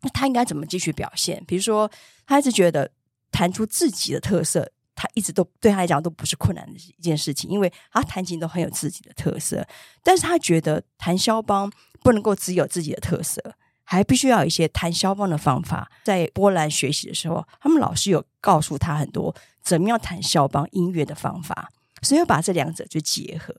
[0.01, 1.43] 那他应该怎么继续表现？
[1.45, 1.91] 比如说，
[2.25, 2.89] 他一直觉得
[3.31, 4.71] 弹出自己的特色，
[5.05, 9.65] 他一直都对他来讲都不是困难的一件事情，因为他弹琴都很有自己的特色。
[10.03, 13.41] 但是他觉得弹肖邦不能够只有自己的特色，
[13.83, 15.91] 还必须要有一些弹肖邦的方法。
[16.03, 21.69] 在波兰学习的时候，他们老师有告诉他很多怎么样弹肖邦音乐的方法，
[22.01, 23.55] 所以把这两者去结合。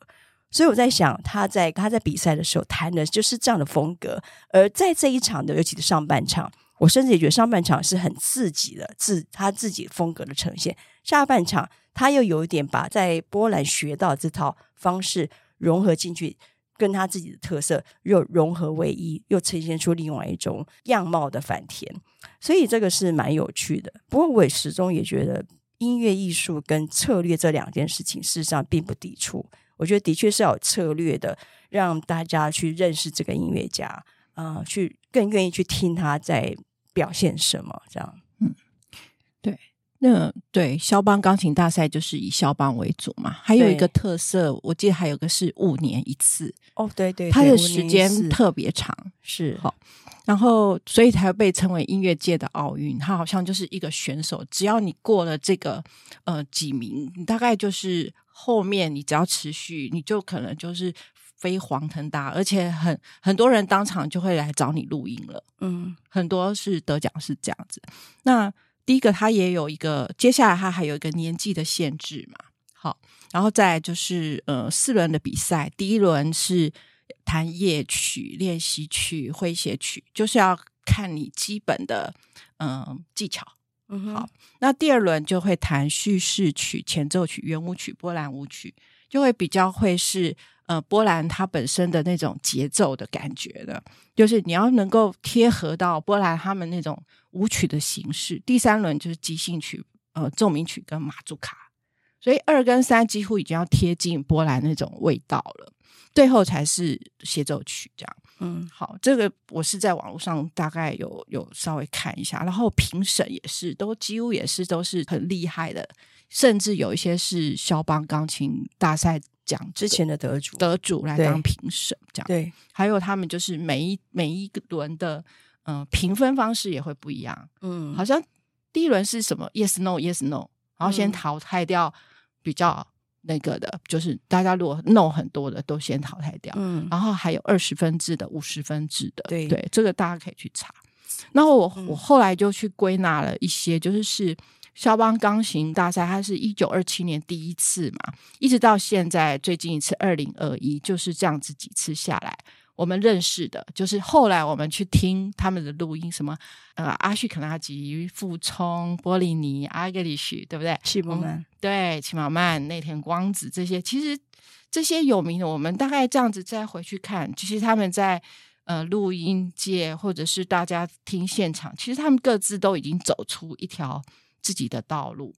[0.51, 10.77] 所以我在想，他在他在比赛的时候弹的就是这样的风格，而在这一场的，尤其是上半场，我甚至也觉得上半场是很刺激的自他自己风格的呈现。
[11.03, 16.37] 下半场他又有一点把在波兰学到这套方式融合进去，
[16.77, 21.95] 跟他自己的特色又融合为一，又呈现出另外一种样貌的反田。
[22.41, 23.93] 所以这个是蛮有趣的。
[24.09, 25.45] 不过我也始终也觉得
[25.79, 29.49] 音乐艺术跟策略这两件事情事实上并不抵触。
[29.79, 34.05] 我觉得的确是要有策略的，让大家去认识这个音乐家，
[34.37, 36.57] 呃，去更愿意去听他在
[36.95, 38.15] 表现什么，这样。
[38.41, 38.55] 嗯，
[39.43, 39.59] 对，
[39.99, 46.55] 那对肖邦钢琴大赛就是以肖邦为主嘛，还有一个特色，我记得还有个是五年一次。
[46.75, 49.75] 哦，对对，对，它的时间特别长，是好，
[50.25, 52.99] 然后所以才被称为音乐界的奥运。
[52.99, 55.83] 它好像就是一个选手，只要你过了这个
[56.25, 58.13] 呃几名，你大概就是。
[58.39, 60.93] 后面你只要持续，你就可能就是
[61.37, 65.45] 飞黄腾达，而且很很多人当场就会来找你录音了。
[65.61, 67.81] 嗯，很多是得奖是这样子。
[68.23, 68.53] 那
[68.85, 72.39] 第一个，他也有一个，接下来他还有一个年纪的限制嘛。
[72.73, 72.99] 好，
[73.33, 76.73] 然后再就是呃四轮的比赛，第一轮是
[77.25, 82.15] 弹夜曲、练习曲、诙谐曲，就是要看你基本的
[82.59, 83.47] 嗯、呃、技巧。
[83.89, 84.29] 嗯，好，
[84.61, 88.75] 那第二轮就会弹叙事曲、前奏曲、圆舞曲、波兰舞曲，
[89.09, 93.83] 就会比较会是呃波兰它本身的那种节奏的感觉的，
[94.15, 97.01] 就是你要能够贴合到波兰他们那种
[97.31, 98.41] 舞曲的形式。
[98.45, 101.57] 第三轮就是即兴曲、呃奏鸣曲跟马祖卡，
[102.21, 105.73] 所以二跟三几乎已经要贴近波兰那种味道了，
[106.15, 108.17] 最后才是协奏曲这样。
[108.39, 115.89] 嗯，好，这个我是在网络上大概有有稍微看一下，然后评审也是都几乎也是都是很厉害的，
[116.29, 122.27] 甚至有一些是肖邦钢琴大赛奖之前的得主得主来当评审，这样。
[122.27, 125.25] 对，还有他们就是每一每一个轮的
[125.63, 128.23] 嗯、呃、评分方式也会不一样，嗯，好像
[128.73, 131.95] 第一轮是什么 yes no yes no，然后先淘汰掉
[132.43, 132.87] 比较。
[133.29, 136.55] 那个的，就是大家如果 no 很多的，都先淘汰掉。
[136.57, 139.49] 嗯，然后还有二十分制的、五十分制的，对。
[139.49, 140.73] 对，这个大家可以去查。
[141.33, 144.37] 然后我、嗯、我后来就去归纳了一些，就是是
[144.77, 152.37] 肖邦钢琴大赛，它是一九二七年第一次嘛，一直到现在最近一次二零二一，就是这样子几次下来。
[152.77, 156.37] 我们认识的，就是后来我们去听他们的录音，什么
[156.75, 160.79] 呃，阿旭肯拉吉、傅聪、波利尼、阿格里许，对不对？
[160.85, 164.21] 齐宝曼，对，齐宝曼、内田光子这些，其实
[164.71, 168.23] 这些有名的，我们大概这样子再回去看，其实他们在
[168.67, 174.03] 呃录音界或者是大家听现场，其实他们各自都已经走出一条
[174.47, 175.35] 自己的道路。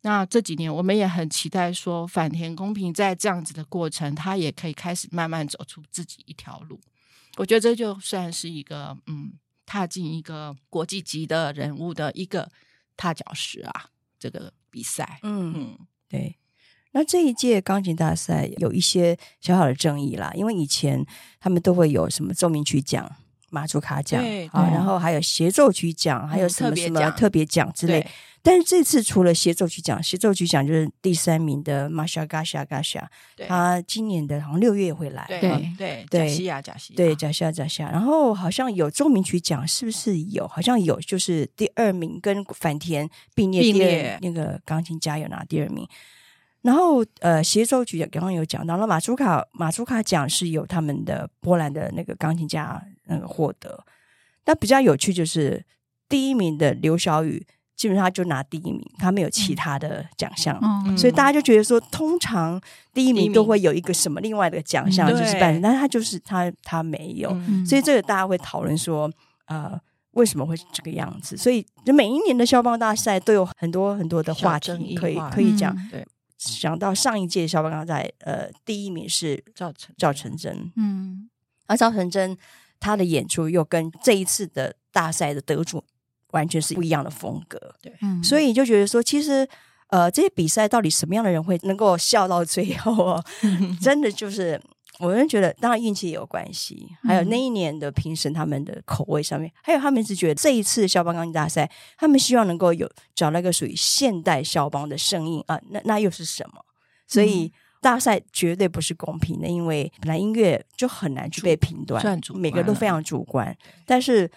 [0.00, 6.80] 那这几年，我们也很期待说，反田公平在这样子的过程，他也可以开始慢慢走出自己一条路。
[7.36, 12.50] 我觉得这就算是一个，嗯，踏进一个国际级的人物的一个
[12.96, 13.90] 踏脚石啊。
[14.18, 16.36] 这个比赛，嗯嗯，对。
[16.90, 21.06] 那这一届钢琴大赛有一些小小的争议啦，因为以前
[21.38, 23.14] 他们都会有什么奏鸣曲奖、
[23.50, 28.06] 马祖卡奖，啊，然后还有协奏曲奖，还有什么什么特别奖之类。
[28.40, 33.02] 但是这次除了协奏曲奖，协奏曲奖就是第三名的 Masha Gasha Gasha，
[33.48, 35.40] 他今年的好像六月也会来，对
[35.76, 37.90] 对对，贾西亚贾西亚，对贾西亚贾西亚。
[37.90, 40.46] 然后好像有奏鸣曲奖，是不是有？
[40.46, 45.86] 好像有，就是第二名跟反田并列第二，那个钢琴家有拿第二名。
[46.68, 53.82] 然后呃，协奏曲刚刚有讲到了，马祖卡马祖卡奖是由他们的波兰的那个钢琴家那个获得。
[54.44, 55.64] 那比较有趣就是
[56.10, 57.46] 第一名的刘晓宇。
[57.78, 62.60] 基本上他就拿第一名，他没有其他的奖项，嗯、所以大家就觉得说，通常
[62.92, 69.08] 第一名都会有一个什么另外的奖项，就是办，但是他就是他他没有，嗯、所以这个大家会讨论说，
[69.46, 69.80] 呃，
[70.14, 71.36] 为什么会是这个样子？
[71.36, 75.72] 所以就每一年的肖邦大赛都有很多很多的话题可以可以讲。
[75.88, 76.04] 对，
[76.38, 81.28] 想到上一届肖邦刚在呃第一名是赵成赵成真，嗯，
[81.66, 82.38] 而赵成真
[82.80, 85.84] 他的演出又跟这一次的大赛的得主
[86.30, 89.46] 完全是不一样的风格，对，嗯，所以就觉得说，其实
[89.88, 93.24] 呃这些比赛到底什么样的人会能够笑到最后哦，
[93.82, 94.58] 真的就是。
[95.00, 106.64] 我就觉得，当然运气也有关系，还有那一年的评审他们的口味上面，还有他们是觉得这一次的萧邦钢琴大赛，他们希望能够有找那个属于现代肖邦的声音啊，那那又是什么？
[107.06, 114.28] 所以大赛绝对不是公平的，因为本来音乐就很难去被评断，每个都非常主观，但是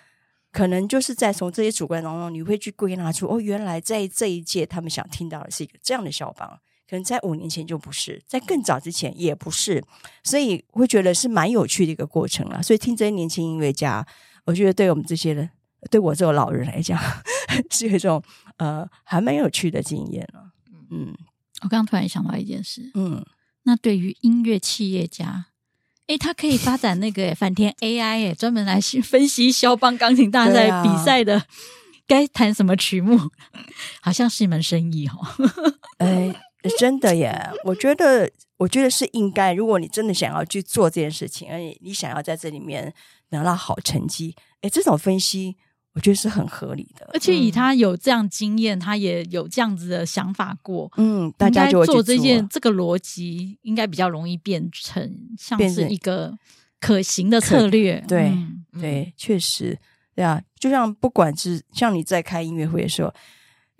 [0.51, 6.59] 可能就是在从这些主观当中，你会去归纳出哦，原来在这一届他们想听到的是一个这样的肖邦。
[6.91, 9.81] 可能在五年前就不是，在更早之前也不是，
[10.25, 12.61] 所以会觉得是蛮有趣的一个过程啦。
[12.61, 14.05] 所以听这些年轻音乐家，
[14.43, 15.49] 我觉得对我们这些人，
[15.89, 16.99] 对我这种老人来讲，
[17.71, 18.21] 是有一种
[18.57, 20.51] 呃还蛮有趣的经验了。
[20.89, 21.15] 嗯，
[21.61, 23.25] 我刚刚突然想到一件事，嗯，
[23.63, 25.45] 那对于音乐企业家，
[26.07, 31.45] 哎，他可以发展那个反天 AI，哎，专门来 分析肖邦钢琴大赛比赛的
[32.05, 33.17] 该弹什么曲目，
[34.03, 35.25] 好像是一门生意哦。
[35.99, 36.35] 哎。
[36.77, 39.53] 真的耶，我觉得，我觉得是应该。
[39.53, 42.93] 如果你真的想要去做这件事情，而且你想要在这里面
[43.29, 45.55] 拿到好成绩，哎，这种分析
[45.93, 47.09] 我觉得是很合理的。
[47.13, 56.37] 而且以他有这样经验，嗯、他也有这样子的想法过，嗯，大家就会做这件这个逻辑，应该比较容易变成像是一个
[56.79, 58.03] 可行的策略。
[58.07, 59.75] 对、嗯、对，确实，
[60.13, 63.11] 对啊，就像不管是像你在开音乐会的时候。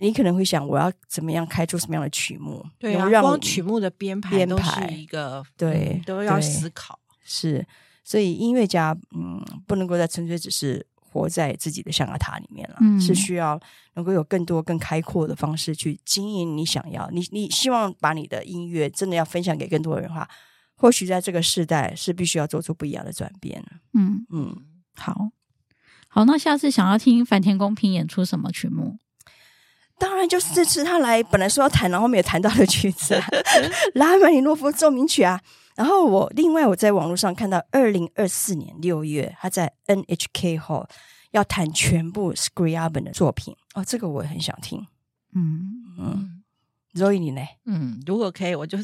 [0.01, 2.65] 你可能会想，我要怎么样开出什么样的曲目？
[2.79, 6.99] 对啊，光曲目的编排都是一个对、嗯，都要思考。
[7.23, 7.65] 是，
[8.03, 13.59] 所以音乐家嗯，不能够再纯粹只是活在自己的象牙塔里面了，嗯、是需要
[13.93, 17.07] 能够有更多更开阔的方式去经营你想要。
[17.11, 20.27] 你你希望把你的音乐真的要分享给更多人的话，
[20.75, 23.63] 或许在这个时代是必须要做出不一样的转变。
[23.93, 24.57] 嗯嗯，
[24.95, 25.29] 好，
[26.07, 28.97] 好，那下次想要听梵田公平演出什么曲目？
[30.01, 33.27] 当然就是这次他来，本来说要弹，然后没有弹到的曲子，啊，
[33.93, 35.39] 拉赫曼尼诺夫奏鸣曲啊。
[35.75, 40.87] 然后我另外我在网络上看到，二零二四年六月他在 NHK Hall
[41.31, 44.85] 要弹全部 Scriabin 的作品哦，这个我也很想听。
[45.33, 46.41] 嗯嗯
[46.95, 47.41] ，Zoe 你呢？
[47.65, 48.77] 嗯，如果可以，我就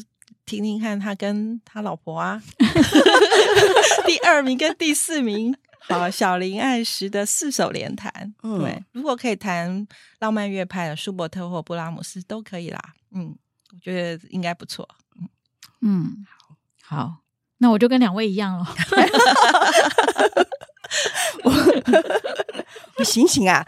[0.46, 2.42] 听听看他跟他老婆啊，
[4.06, 5.54] 第二名跟第四名。
[5.88, 9.86] 好，小林爱时的四手联弹，嗯、对，如果可以弹
[10.20, 12.80] 浪漫乐派的舒伯特或布拉姆斯都可以啦。
[13.12, 13.34] 嗯，
[13.72, 14.88] 我觉得应该不错。
[15.20, 15.28] 嗯
[15.80, 16.26] 嗯，
[16.82, 17.18] 好，好，
[17.58, 18.66] 那我就跟两位一样了。
[21.44, 21.52] 我，
[22.98, 23.66] 我醒醒啊！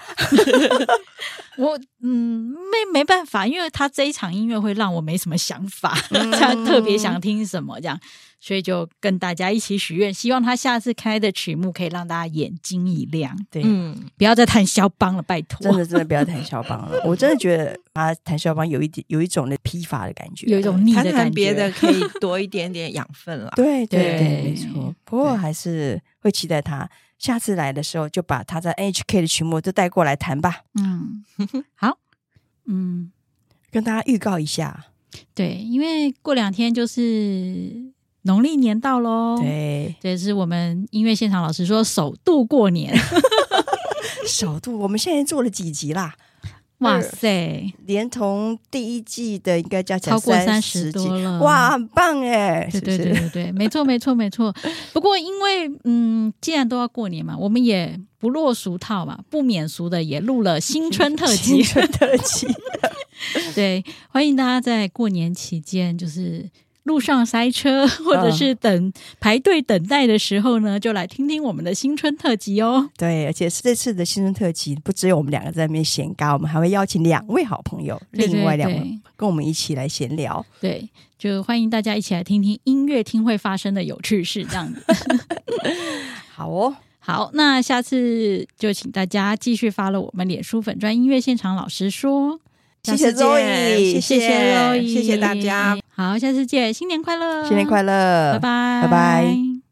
[1.57, 5.95] 我嗯，没没办法，因为他这一场音乐会让我没什么想法，
[6.39, 8.01] 他特别想听什么这样。
[8.43, 13.37] 所以就跟大家一起许愿，希望他下次开的曲目可以让大家眼睛一亮。
[13.51, 15.61] 对，嗯，不要再弹肖邦了，拜托。
[15.61, 17.03] 真的，真的不要弹 肖邦了。
[17.05, 21.35] 我真的觉得他弹肖邦有一点，有一种的疲乏的感觉，有一种腻的感觉。
[21.35, 23.53] 别的可以多一点点养分了。
[23.57, 24.95] 对对对，没错。
[25.05, 26.89] 不过还是会期待他
[27.19, 30.63] 下次来的时候，就把他在 NHK 的曲目都带过来弹吧。
[30.81, 31.23] 嗯，
[31.75, 31.99] 好，
[32.65, 33.13] 嗯，
[33.71, 34.87] 跟大家预告一下。
[35.35, 37.93] 对，因为过两天就是。
[38.23, 42.95] 农历年到喽，对，这是我们音乐现场老师说首度过年，
[44.29, 44.79] 首度。
[44.79, 46.15] 我们现在做了几集啦？
[46.79, 52.69] 哇塞，连同第一季的应该加起来超过三十多了，哇，很棒哎！
[52.73, 54.55] 对对对对对，没错没错没错。
[54.95, 62.47] 不过因为嗯，既然都要过年嘛，我们也不落俗套嘛，不免俗的也录了新春特辑， 新春特辑。
[63.55, 66.49] 对，欢迎大家在过年期间就是。
[66.85, 72.89] 路上塞车， 或者是等、嗯、排队等待的时候呢，就来听听我们的新春特辑哦。
[72.97, 80.45] 对，而且是这次的新春特辑，不只有我们两个在那边闲尬，我们还会邀请两位好朋友，对对对，另外两位跟我们一起来闲聊。
[80.61, 84.83] 对，就欢迎大家一起来听听音乐厅会发生的有趣事，这样子。
[86.35, 92.41] 好哦，好，那下次就请大家继续 follow 我们脸书粉专音乐现场老师说。
[92.83, 95.79] 谢谢 Zoe，谢谢 Zoe，谢谢大家。
[95.95, 99.70] 好，下次见，新年快乐，新年快乐，拜拜，拜拜。